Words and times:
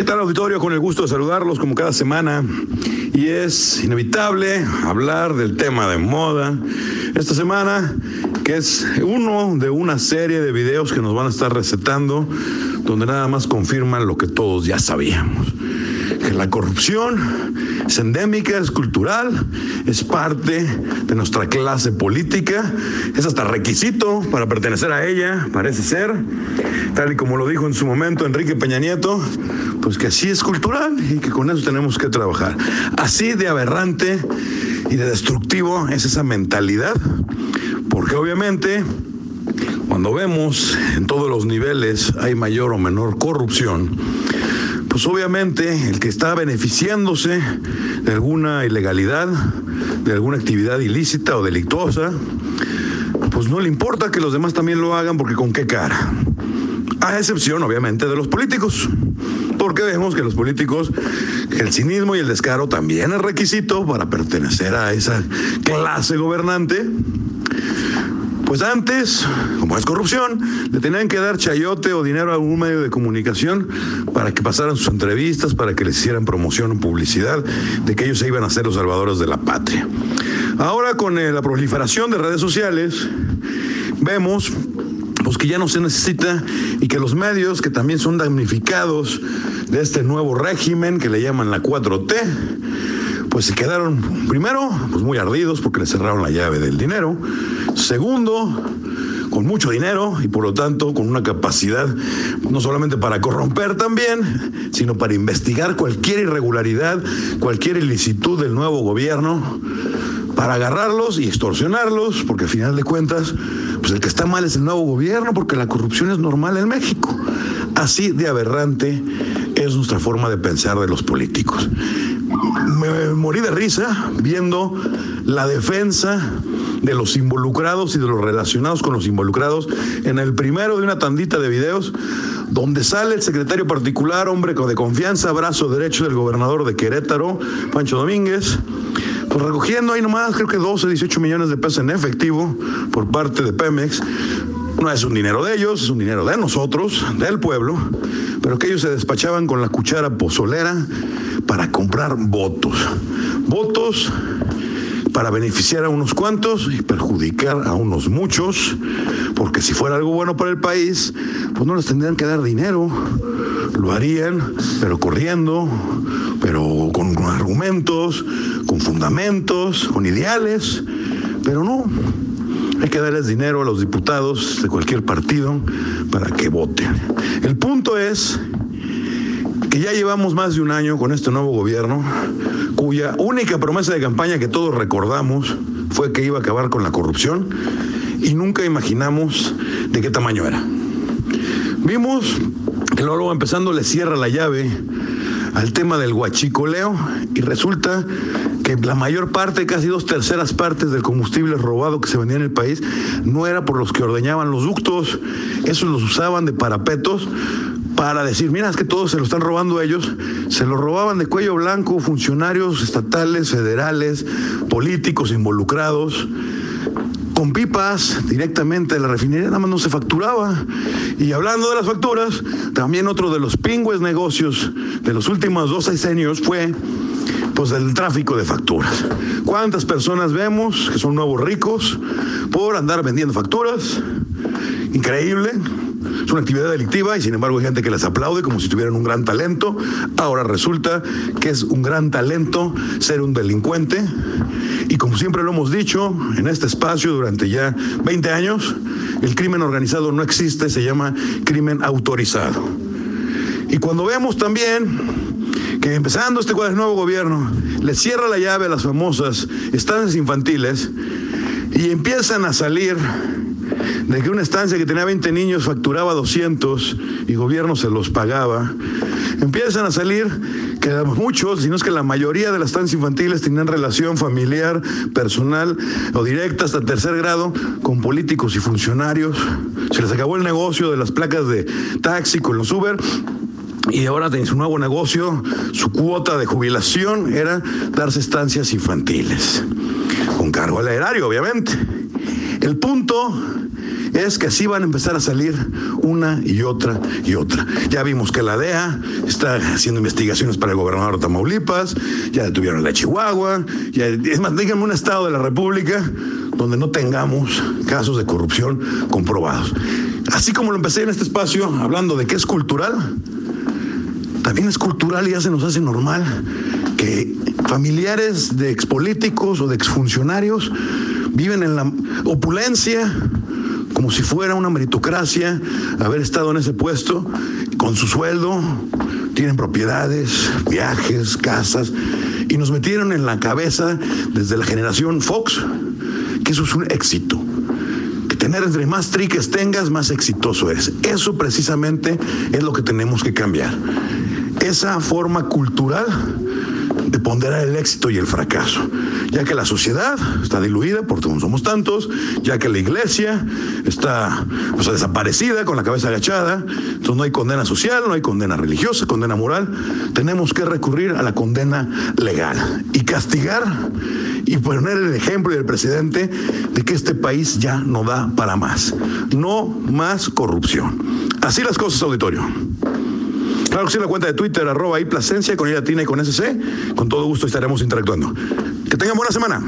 ¿Qué 0.00 0.06
tal 0.06 0.20
auditorio? 0.20 0.58
Con 0.58 0.72
el 0.72 0.80
gusto 0.80 1.02
de 1.02 1.08
saludarlos 1.08 1.58
como 1.58 1.74
cada 1.74 1.92
semana. 1.92 2.42
Y 3.12 3.26
es 3.28 3.84
inevitable 3.84 4.64
hablar 4.82 5.34
del 5.34 5.58
tema 5.58 5.90
de 5.90 5.98
moda 5.98 6.58
esta 7.14 7.34
semana, 7.34 7.94
que 8.42 8.56
es 8.56 8.86
uno 9.04 9.58
de 9.58 9.68
una 9.68 9.98
serie 9.98 10.40
de 10.40 10.52
videos 10.52 10.94
que 10.94 11.02
nos 11.02 11.14
van 11.14 11.26
a 11.26 11.28
estar 11.28 11.52
recetando, 11.52 12.26
donde 12.78 13.04
nada 13.04 13.28
más 13.28 13.46
confirman 13.46 14.06
lo 14.06 14.16
que 14.16 14.26
todos 14.26 14.64
ya 14.64 14.78
sabíamos 14.78 15.48
que 16.20 16.32
la 16.32 16.50
corrupción 16.50 17.54
es 17.86 17.98
endémica, 17.98 18.58
es 18.58 18.70
cultural, 18.70 19.46
es 19.86 20.04
parte 20.04 20.64
de 21.04 21.14
nuestra 21.14 21.48
clase 21.48 21.92
política, 21.92 22.72
es 23.16 23.26
hasta 23.26 23.44
requisito 23.44 24.20
para 24.30 24.46
pertenecer 24.46 24.92
a 24.92 25.06
ella, 25.06 25.48
parece 25.52 25.82
ser, 25.82 26.14
tal 26.94 27.12
y 27.12 27.16
como 27.16 27.36
lo 27.36 27.48
dijo 27.48 27.66
en 27.66 27.74
su 27.74 27.86
momento 27.86 28.26
Enrique 28.26 28.54
Peña 28.54 28.78
Nieto, 28.78 29.20
pues 29.82 29.98
que 29.98 30.08
así 30.08 30.28
es 30.28 30.42
cultural 30.42 30.96
y 30.98 31.18
que 31.18 31.30
con 31.30 31.50
eso 31.50 31.64
tenemos 31.64 31.98
que 31.98 32.08
trabajar. 32.08 32.56
Así 32.96 33.32
de 33.32 33.48
aberrante 33.48 34.20
y 34.90 34.96
de 34.96 35.06
destructivo 35.06 35.88
es 35.88 36.04
esa 36.04 36.22
mentalidad, 36.22 36.94
porque 37.88 38.14
obviamente 38.16 38.84
cuando 39.88 40.14
vemos 40.14 40.78
en 40.96 41.06
todos 41.06 41.28
los 41.28 41.46
niveles 41.46 42.14
hay 42.20 42.34
mayor 42.34 42.72
o 42.72 42.78
menor 42.78 43.18
corrupción, 43.18 43.90
pues 44.90 45.06
obviamente 45.06 45.88
el 45.88 46.00
que 46.00 46.08
está 46.08 46.34
beneficiándose 46.34 47.40
de 48.02 48.12
alguna 48.12 48.66
ilegalidad, 48.66 49.28
de 49.28 50.12
alguna 50.12 50.36
actividad 50.36 50.80
ilícita 50.80 51.36
o 51.36 51.44
delictuosa, 51.44 52.12
pues 53.30 53.48
no 53.48 53.60
le 53.60 53.68
importa 53.68 54.10
que 54.10 54.20
los 54.20 54.32
demás 54.32 54.52
también 54.52 54.80
lo 54.80 54.96
hagan 54.96 55.16
porque 55.16 55.34
con 55.34 55.52
qué 55.52 55.66
cara. 55.66 56.12
A 57.00 57.16
excepción, 57.16 57.62
obviamente, 57.62 58.06
de 58.06 58.16
los 58.16 58.26
políticos. 58.28 58.88
Porque 59.58 59.82
vemos 59.82 60.14
que 60.14 60.22
los 60.22 60.34
políticos, 60.34 60.90
el 61.50 61.72
cinismo 61.72 62.16
y 62.16 62.18
el 62.18 62.26
descaro 62.26 62.68
también 62.68 63.12
es 63.12 63.18
requisito 63.20 63.86
para 63.86 64.10
pertenecer 64.10 64.74
a 64.74 64.92
esa 64.92 65.22
clase 65.62 66.16
gobernante. 66.16 66.84
Pues 68.50 68.62
antes, 68.62 69.24
como 69.60 69.78
es 69.78 69.84
corrupción, 69.84 70.40
le 70.72 70.80
tenían 70.80 71.06
que 71.06 71.18
dar 71.18 71.38
chayote 71.38 71.92
o 71.92 72.02
dinero 72.02 72.32
a 72.32 72.34
algún 72.34 72.58
medio 72.58 72.80
de 72.80 72.90
comunicación 72.90 73.68
para 74.12 74.34
que 74.34 74.42
pasaran 74.42 74.74
sus 74.74 74.88
entrevistas, 74.88 75.54
para 75.54 75.76
que 75.76 75.84
les 75.84 75.96
hicieran 75.96 76.24
promoción 76.24 76.72
o 76.72 76.80
publicidad 76.80 77.44
de 77.44 77.94
que 77.94 78.06
ellos 78.06 78.18
se 78.18 78.26
iban 78.26 78.42
a 78.42 78.50
ser 78.50 78.66
los 78.66 78.74
salvadores 78.74 79.20
de 79.20 79.28
la 79.28 79.36
patria. 79.36 79.86
Ahora 80.58 80.94
con 80.94 81.16
eh, 81.16 81.30
la 81.30 81.42
proliferación 81.42 82.10
de 82.10 82.18
redes 82.18 82.40
sociales, 82.40 83.08
vemos 84.00 84.50
pues 85.22 85.38
que 85.38 85.46
ya 85.46 85.58
no 85.58 85.68
se 85.68 85.78
necesita 85.78 86.42
y 86.80 86.88
que 86.88 86.98
los 86.98 87.14
medios 87.14 87.62
que 87.62 87.70
también 87.70 88.00
son 88.00 88.18
damnificados 88.18 89.20
de 89.68 89.80
este 89.80 90.02
nuevo 90.02 90.34
régimen 90.34 90.98
que 90.98 91.08
le 91.08 91.22
llaman 91.22 91.52
la 91.52 91.62
4T, 91.62 92.16
pues 93.30 93.46
se 93.46 93.54
quedaron, 93.54 94.26
primero, 94.28 94.68
pues 94.90 95.02
muy 95.02 95.16
ardidos 95.16 95.60
porque 95.60 95.80
le 95.80 95.86
cerraron 95.86 96.22
la 96.22 96.30
llave 96.30 96.58
del 96.58 96.76
dinero. 96.76 97.16
Segundo, 97.74 98.64
con 99.30 99.46
mucho 99.46 99.70
dinero 99.70 100.18
y 100.22 100.28
por 100.28 100.42
lo 100.42 100.52
tanto 100.52 100.92
con 100.92 101.08
una 101.08 101.22
capacidad 101.22 101.86
no 102.50 102.60
solamente 102.60 102.98
para 102.98 103.20
corromper 103.20 103.76
también, 103.76 104.70
sino 104.72 104.98
para 104.98 105.14
investigar 105.14 105.76
cualquier 105.76 106.18
irregularidad, 106.20 107.02
cualquier 107.38 107.76
ilicitud 107.76 108.40
del 108.40 108.54
nuevo 108.54 108.82
gobierno, 108.82 109.60
para 110.34 110.54
agarrarlos 110.54 111.18
y 111.18 111.28
extorsionarlos, 111.28 112.24
porque 112.26 112.44
al 112.44 112.50
final 112.50 112.74
de 112.74 112.82
cuentas, 112.82 113.34
pues 113.80 113.92
el 113.92 114.00
que 114.00 114.08
está 114.08 114.26
mal 114.26 114.44
es 114.44 114.56
el 114.56 114.64
nuevo 114.64 114.80
gobierno, 114.82 115.32
porque 115.34 115.54
la 115.54 115.66
corrupción 115.66 116.10
es 116.10 116.18
normal 116.18 116.56
en 116.56 116.68
México. 116.68 117.16
Así 117.74 118.10
de 118.10 118.28
aberrante 118.28 119.02
es 119.60 119.76
nuestra 119.76 119.98
forma 119.98 120.28
de 120.28 120.38
pensar 120.38 120.78
de 120.78 120.86
los 120.86 121.02
políticos 121.02 121.68
me 122.80 123.14
morí 123.14 123.40
de 123.40 123.50
risa 123.50 124.10
viendo 124.22 124.74
la 125.24 125.46
defensa 125.46 126.20
de 126.82 126.94
los 126.94 127.16
involucrados 127.16 127.94
y 127.94 127.98
de 127.98 128.06
los 128.06 128.20
relacionados 128.20 128.82
con 128.82 128.94
los 128.94 129.06
involucrados 129.06 129.68
en 130.04 130.18
el 130.18 130.34
primero 130.34 130.78
de 130.78 130.84
una 130.84 130.98
tandita 130.98 131.38
de 131.38 131.48
videos 131.48 131.92
donde 132.48 132.82
sale 132.82 133.14
el 133.14 133.22
secretario 133.22 133.66
particular, 133.66 134.28
hombre 134.28 134.54
de 134.54 134.74
confianza, 134.74 135.30
brazo 135.32 135.68
derecho 135.68 136.04
del 136.04 136.14
gobernador 136.14 136.64
de 136.64 136.74
Querétaro, 136.74 137.38
Pancho 137.72 137.98
Domínguez, 137.98 138.58
pues 139.28 139.44
recogiendo 139.44 139.92
ahí 139.92 140.02
nomás 140.02 140.34
creo 140.34 140.48
que 140.48 140.56
12, 140.56 140.88
18 140.88 141.20
millones 141.20 141.48
de 141.50 141.56
pesos 141.56 141.78
en 141.78 141.90
efectivo 141.90 142.56
por 142.90 143.08
parte 143.10 143.42
de 143.42 143.52
Pemex. 143.52 144.02
No 144.80 144.90
es 144.90 145.04
un 145.04 145.12
dinero 145.12 145.44
de 145.44 145.54
ellos, 145.56 145.82
es 145.82 145.90
un 145.90 145.98
dinero 145.98 146.24
de 146.24 146.38
nosotros, 146.38 147.04
del 147.18 147.38
pueblo, 147.38 147.76
pero 148.40 148.58
que 148.58 148.68
ellos 148.68 148.80
se 148.80 148.88
despachaban 148.88 149.46
con 149.46 149.60
la 149.60 149.68
cuchara 149.68 150.16
pozolera 150.16 150.74
para 151.46 151.70
comprar 151.70 152.16
votos. 152.16 152.74
Votos 153.46 154.10
para 155.12 155.28
beneficiar 155.30 155.84
a 155.84 155.90
unos 155.90 156.14
cuantos 156.14 156.70
y 156.72 156.80
perjudicar 156.80 157.66
a 157.66 157.74
unos 157.74 158.08
muchos, 158.08 158.74
porque 159.34 159.60
si 159.60 159.74
fuera 159.74 159.96
algo 159.96 160.12
bueno 160.12 160.36
para 160.38 160.50
el 160.50 160.60
país, 160.60 161.12
pues 161.54 161.66
no 161.66 161.74
les 161.74 161.84
tendrían 161.84 162.16
que 162.16 162.24
dar 162.24 162.40
dinero, 162.40 162.90
lo 163.78 163.92
harían, 163.92 164.54
pero 164.80 164.98
corriendo, 164.98 165.68
pero 166.40 166.90
con, 166.94 167.18
argumentos, 167.18 168.24
con 168.66 168.80
fundamentos, 168.80 169.88
con 169.88 170.06
ideales, 170.06 170.82
pero 171.44 171.64
no. 171.64 171.84
Hay 172.82 172.88
que 172.88 173.00
darles 173.00 173.26
dinero 173.26 173.62
a 173.62 173.64
los 173.64 173.80
diputados 173.80 174.62
de 174.62 174.68
cualquier 174.68 175.04
partido 175.04 175.60
para 176.10 176.26
que 176.30 176.48
voten. 176.48 176.94
El 177.42 177.56
punto 177.56 177.98
es 177.98 178.40
que 179.70 179.80
ya 179.80 179.92
llevamos 179.92 180.34
más 180.34 180.54
de 180.54 180.62
un 180.62 180.70
año 180.70 180.98
con 180.98 181.12
este 181.12 181.30
nuevo 181.30 181.50
gobierno, 181.50 182.02
cuya 182.76 183.14
única 183.18 183.58
promesa 183.58 183.92
de 183.92 184.00
campaña 184.00 184.38
que 184.38 184.48
todos 184.48 184.74
recordamos 184.74 185.56
fue 185.90 186.12
que 186.12 186.24
iba 186.24 186.38
a 186.38 186.40
acabar 186.40 186.70
con 186.70 186.82
la 186.82 186.90
corrupción 186.90 187.48
y 188.20 188.34
nunca 188.34 188.64
imaginamos 188.64 189.54
de 189.90 190.00
qué 190.00 190.10
tamaño 190.10 190.46
era. 190.46 190.64
Vimos 191.78 192.36
que 192.96 193.02
luego 193.02 193.30
empezando 193.32 193.72
le 193.72 193.84
cierra 193.84 194.16
la 194.16 194.28
llave 194.28 194.70
al 195.54 195.72
tema 195.72 195.98
del 195.98 196.12
huachicoleo 196.12 196.96
y 197.34 197.40
resulta 197.42 198.04
la 198.76 198.94
mayor 198.94 199.32
parte, 199.32 199.66
casi 199.66 199.86
dos 199.86 200.06
terceras 200.06 200.52
partes 200.52 200.90
del 200.90 201.02
combustible 201.02 201.56
robado 201.56 202.00
que 202.00 202.08
se 202.08 202.18
vendía 202.18 202.36
en 202.36 202.42
el 202.42 202.50
país 202.50 202.82
no 203.24 203.46
era 203.46 203.64
por 203.64 203.78
los 203.78 203.92
que 203.92 204.02
ordeñaban 204.02 204.50
los 204.50 204.64
ductos, 204.64 205.18
esos 205.64 205.88
los 205.88 206.02
usaban 206.02 206.44
de 206.44 206.52
parapetos 206.52 207.28
para 207.96 208.24
decir, 208.24 208.50
mira, 208.50 208.70
es 208.70 208.76
que 208.76 208.84
todos 208.84 209.10
se 209.10 209.18
lo 209.18 209.24
están 209.24 209.40
robando 209.40 209.80
ellos, 209.80 210.10
se 210.48 210.64
lo 210.64 210.76
robaban 210.76 211.18
de 211.18 211.26
cuello 211.26 211.54
blanco 211.54 211.98
funcionarios 212.00 212.82
estatales, 212.82 213.50
federales, 213.50 214.24
políticos 214.68 215.32
involucrados, 215.32 216.26
con 217.34 217.52
pipas 217.52 218.26
directamente 218.28 218.94
de 218.94 219.00
la 219.00 219.08
refinería, 219.08 219.46
nada 219.46 219.58
más 219.58 219.70
no 219.70 219.78
se 219.78 219.88
facturaba. 219.88 220.62
Y 221.18 221.32
hablando 221.32 221.70
de 221.70 221.76
las 221.76 221.86
facturas, 221.86 222.42
también 222.74 223.06
otro 223.06 223.30
de 223.32 223.40
los 223.40 223.56
pingües 223.56 224.00
negocios 224.00 224.70
de 225.02 225.12
los 225.14 225.28
últimos 225.28 225.70
dos 225.70 225.88
años 226.04 226.40
fue 226.40 226.74
pues 227.54 227.72
el 227.72 227.94
tráfico 227.94 228.36
de 228.36 228.44
facturas. 228.44 229.04
¿Cuántas 229.44 229.84
personas 229.84 230.32
vemos 230.32 230.90
que 230.92 230.98
son 230.98 231.14
nuevos 231.14 231.40
ricos 231.40 231.98
por 232.50 232.76
andar 232.76 233.02
vendiendo 233.02 233.34
facturas? 233.34 234.00
Increíble. 234.92 235.52
Es 236.24 236.30
una 236.30 236.40
actividad 236.40 236.70
delictiva 236.70 237.16
y 237.16 237.22
sin 237.22 237.34
embargo 237.34 237.58
hay 237.58 237.64
gente 237.64 237.82
que 237.82 237.90
les 237.90 238.04
aplaude 238.04 238.42
como 238.42 238.60
si 238.60 238.68
tuvieran 238.68 238.94
un 238.94 239.04
gran 239.04 239.24
talento. 239.24 239.76
Ahora 240.16 240.44
resulta 240.44 241.02
que 241.40 241.50
es 241.50 241.62
un 241.62 241.82
gran 241.82 242.10
talento 242.10 242.74
ser 243.00 243.20
un 243.20 243.34
delincuente. 243.34 244.02
Y 244.88 244.96
como 244.96 245.16
siempre 245.16 245.42
lo 245.42 245.52
hemos 245.52 245.70
dicho 245.70 246.16
en 246.36 246.46
este 246.46 246.66
espacio 246.66 247.12
durante 247.12 247.48
ya 247.48 247.74
20 248.04 248.30
años, 248.30 248.74
el 249.22 249.34
crimen 249.34 249.62
organizado 249.62 250.12
no 250.12 250.22
existe, 250.22 250.70
se 250.70 250.82
llama 250.82 251.14
crimen 251.44 251.82
autorizado. 251.82 252.62
Y 253.68 253.78
cuando 253.78 254.04
vemos 254.04 254.36
también 254.36 255.29
que 255.80 255.94
empezando 255.94 256.40
este 256.40 256.52
nuevo 256.52 256.94
gobierno 256.94 257.50
le 257.80 257.94
cierra 257.94 258.28
la 258.28 258.38
llave 258.38 258.66
a 258.66 258.68
las 258.68 258.82
famosas 258.82 259.48
estancias 259.72 260.14
infantiles 260.14 260.90
y 261.72 261.90
empiezan 261.90 262.44
a 262.44 262.52
salir 262.52 262.96
de 264.06 264.22
que 264.22 264.28
una 264.28 264.42
estancia 264.42 264.76
que 264.76 264.84
tenía 264.84 265.04
20 265.04 265.32
niños 265.32 265.64
facturaba 265.64 266.12
200 266.14 266.96
y 267.28 267.34
gobierno 267.34 267.76
se 267.76 267.88
los 267.88 268.10
pagaba, 268.10 268.74
empiezan 269.40 269.86
a 269.86 269.90
salir 269.90 270.26
que 270.80 270.90
muchos, 271.04 271.62
si 271.62 271.68
no 271.68 271.76
es 271.76 271.82
que 271.82 271.90
la 271.90 272.02
mayoría 272.02 272.50
de 272.52 272.58
las 272.58 272.70
estancias 272.70 272.94
infantiles 272.94 273.40
tenían 273.40 273.66
relación 273.66 274.16
familiar, 274.16 274.82
personal 275.14 275.76
o 276.14 276.24
directa 276.24 276.64
hasta 276.64 276.80
tercer 276.80 277.16
grado 277.16 277.52
con 277.82 278.00
políticos 278.00 278.56
y 278.56 278.58
funcionarios. 278.58 279.36
Se 279.92 280.02
les 280.02 280.10
acabó 280.10 280.36
el 280.36 280.42
negocio 280.42 280.90
de 280.90 280.96
las 280.96 281.12
placas 281.12 281.46
de 281.48 281.64
taxi 282.00 282.40
con 282.40 282.58
los 282.58 282.72
Uber 282.72 282.96
y 283.92 284.06
ahora 284.06 284.28
en 284.32 284.46
su 284.46 284.56
nuevo 284.56 284.78
negocio, 284.78 285.42
su 285.72 285.90
cuota 285.90 286.38
de 286.38 286.46
jubilación 286.46 287.32
era 287.32 287.62
darse 287.90 288.20
estancias 288.20 288.72
infantiles, 288.72 289.62
con 290.36 290.52
cargo 290.52 290.78
al 290.78 290.88
erario, 290.88 291.28
obviamente. 291.28 291.72
El 292.60 292.76
punto 292.76 293.32
es 294.12 294.38
que 294.38 294.48
así 294.48 294.66
van 294.66 294.82
a 294.82 294.84
empezar 294.84 295.16
a 295.16 295.20
salir 295.20 295.54
una 296.02 296.40
y 296.44 296.62
otra 296.62 297.00
y 297.24 297.34
otra. 297.34 297.66
Ya 297.88 298.02
vimos 298.02 298.32
que 298.32 298.42
la 298.42 298.56
DEA 298.56 299.00
está 299.26 299.56
haciendo 299.56 300.00
investigaciones 300.00 300.56
para 300.56 300.72
el 300.72 300.78
gobernador 300.78 301.16
de 301.16 301.22
Tamaulipas, 301.22 301.94
ya 302.32 302.44
detuvieron 302.44 302.82
la 302.82 302.92
Chihuahua, 302.92 303.64
ya, 303.92 304.06
es 304.06 304.40
más, 304.40 304.56
díganme 304.56 304.84
un 304.84 304.92
estado 304.92 305.26
de 305.26 305.32
la 305.32 305.38
República 305.38 306.02
donde 306.56 306.76
no 306.76 306.90
tengamos 306.90 307.62
casos 307.86 308.18
de 308.18 308.26
corrupción 308.26 308.80
comprobados. 309.10 309.72
Así 310.32 310.52
como 310.52 310.70
lo 310.70 310.76
empecé 310.76 311.02
en 311.02 311.08
este 311.08 311.22
espacio 311.22 311.66
hablando 311.80 312.16
de 312.16 312.26
que 312.26 312.34
es 312.34 312.46
cultural, 312.46 313.16
también 314.50 314.66
es 314.66 314.78
cultural 314.78 315.28
y 315.28 315.30
ya 315.30 315.40
se 315.40 315.48
nos 315.48 315.62
hace 315.62 315.80
normal 315.80 316.24
que 316.96 317.36
familiares 317.68 318.56
de 318.56 318.72
expolíticos 318.72 319.60
o 319.60 319.68
de 319.68 319.76
exfuncionarios 319.76 320.72
viven 321.32 321.62
en 321.62 321.76
la 321.76 321.92
opulencia 322.24 323.14
como 323.92 324.10
si 324.10 324.24
fuera 324.24 324.56
una 324.56 324.68
meritocracia 324.68 325.60
haber 326.00 326.20
estado 326.20 326.50
en 326.50 326.56
ese 326.56 326.72
puesto 326.72 327.30
con 327.76 327.94
su 327.94 328.08
sueldo, 328.08 328.60
tienen 329.34 329.54
propiedades, 329.54 330.50
viajes, 330.68 331.36
casas, 331.36 331.92
y 332.48 332.56
nos 332.58 332.72
metieron 332.72 333.12
en 333.12 333.26
la 333.26 333.38
cabeza 333.38 334.00
desde 334.34 334.56
la 334.56 334.64
generación 334.64 335.20
Fox 335.20 335.60
que 336.44 336.50
eso 336.50 336.64
es 336.64 336.74
un 336.74 336.90
éxito. 336.90 337.40
Tener 338.40 338.64
entre 338.64 338.86
más 338.86 339.10
triques 339.10 339.50
tengas, 339.50 339.90
más 339.90 340.10
exitoso 340.10 340.70
eres. 340.70 340.90
Eso 341.02 341.36
precisamente 341.36 342.18
es 342.50 342.62
lo 342.62 342.72
que 342.72 342.80
tenemos 342.80 343.22
que 343.22 343.34
cambiar. 343.34 343.70
Esa 344.70 345.00
forma 345.00 345.48
cultural 345.48 346.06
de 347.08 347.18
ponderar 347.18 347.66
el 347.66 347.74
éxito 347.74 348.08
y 348.08 348.18
el 348.18 348.26
fracaso, 348.28 348.88
ya 349.32 349.42
que 349.42 349.56
la 349.56 349.64
sociedad 349.64 350.16
está 350.44 350.60
diluida 350.60 351.02
porque 351.02 351.28
no 351.28 351.40
somos 351.40 351.64
tantos, 351.64 352.08
ya 352.44 352.56
que 352.60 352.68
la 352.68 352.78
iglesia 352.78 353.44
está 353.84 354.46
o 354.78 354.82
sea, 354.84 354.92
desaparecida 354.92 355.64
con 355.64 355.76
la 355.76 355.82
cabeza 355.82 356.06
agachada, 356.06 356.64
entonces 356.68 357.16
no 357.16 357.24
hay 357.24 357.32
condena 357.32 357.64
social, 357.64 358.04
no 358.06 358.12
hay 358.12 358.20
condena 358.20 358.56
religiosa, 358.56 359.06
condena 359.06 359.34
moral, 359.34 359.76
tenemos 360.14 360.54
que 360.54 360.64
recurrir 360.64 361.16
a 361.16 361.22
la 361.24 361.34
condena 361.34 362.12
legal 362.16 362.84
y 362.92 363.00
castigar 363.00 363.64
y 364.46 364.56
poner 364.58 364.98
el 364.98 365.14
ejemplo 365.14 365.52
y 365.52 365.56
el 365.56 365.64
presidente 365.64 366.28
de 366.28 366.84
que 366.84 366.94
este 366.94 367.16
país 367.16 367.58
ya 367.58 367.78
no 367.80 368.04
da 368.04 368.30
para 368.36 368.54
más, 368.54 368.94
no 369.36 369.66
más 369.66 370.28
corrupción. 370.28 371.28
Así 371.42 371.64
las 371.64 371.76
cosas, 371.76 372.00
auditorio. 372.04 372.46
Claro 373.70 373.86
que 373.86 373.92
sí, 373.92 373.98
la 373.98 374.06
cuenta 374.06 374.26
de 374.26 374.34
Twitter, 374.34 374.66
arroba 374.68 375.00
y 375.00 375.04
Plasencia, 375.06 375.56
con 375.56 375.68
ella 375.68 375.82
Tina 375.82 376.02
y 376.02 376.04
con 376.04 376.20
SC. 376.24 376.94
Con 376.94 377.08
todo 377.08 377.24
gusto 377.24 377.46
estaremos 377.46 377.80
interactuando. 377.80 378.34
Que 378.90 378.96
tengan 378.96 379.16
buena 379.16 379.32
semana. 379.32 379.58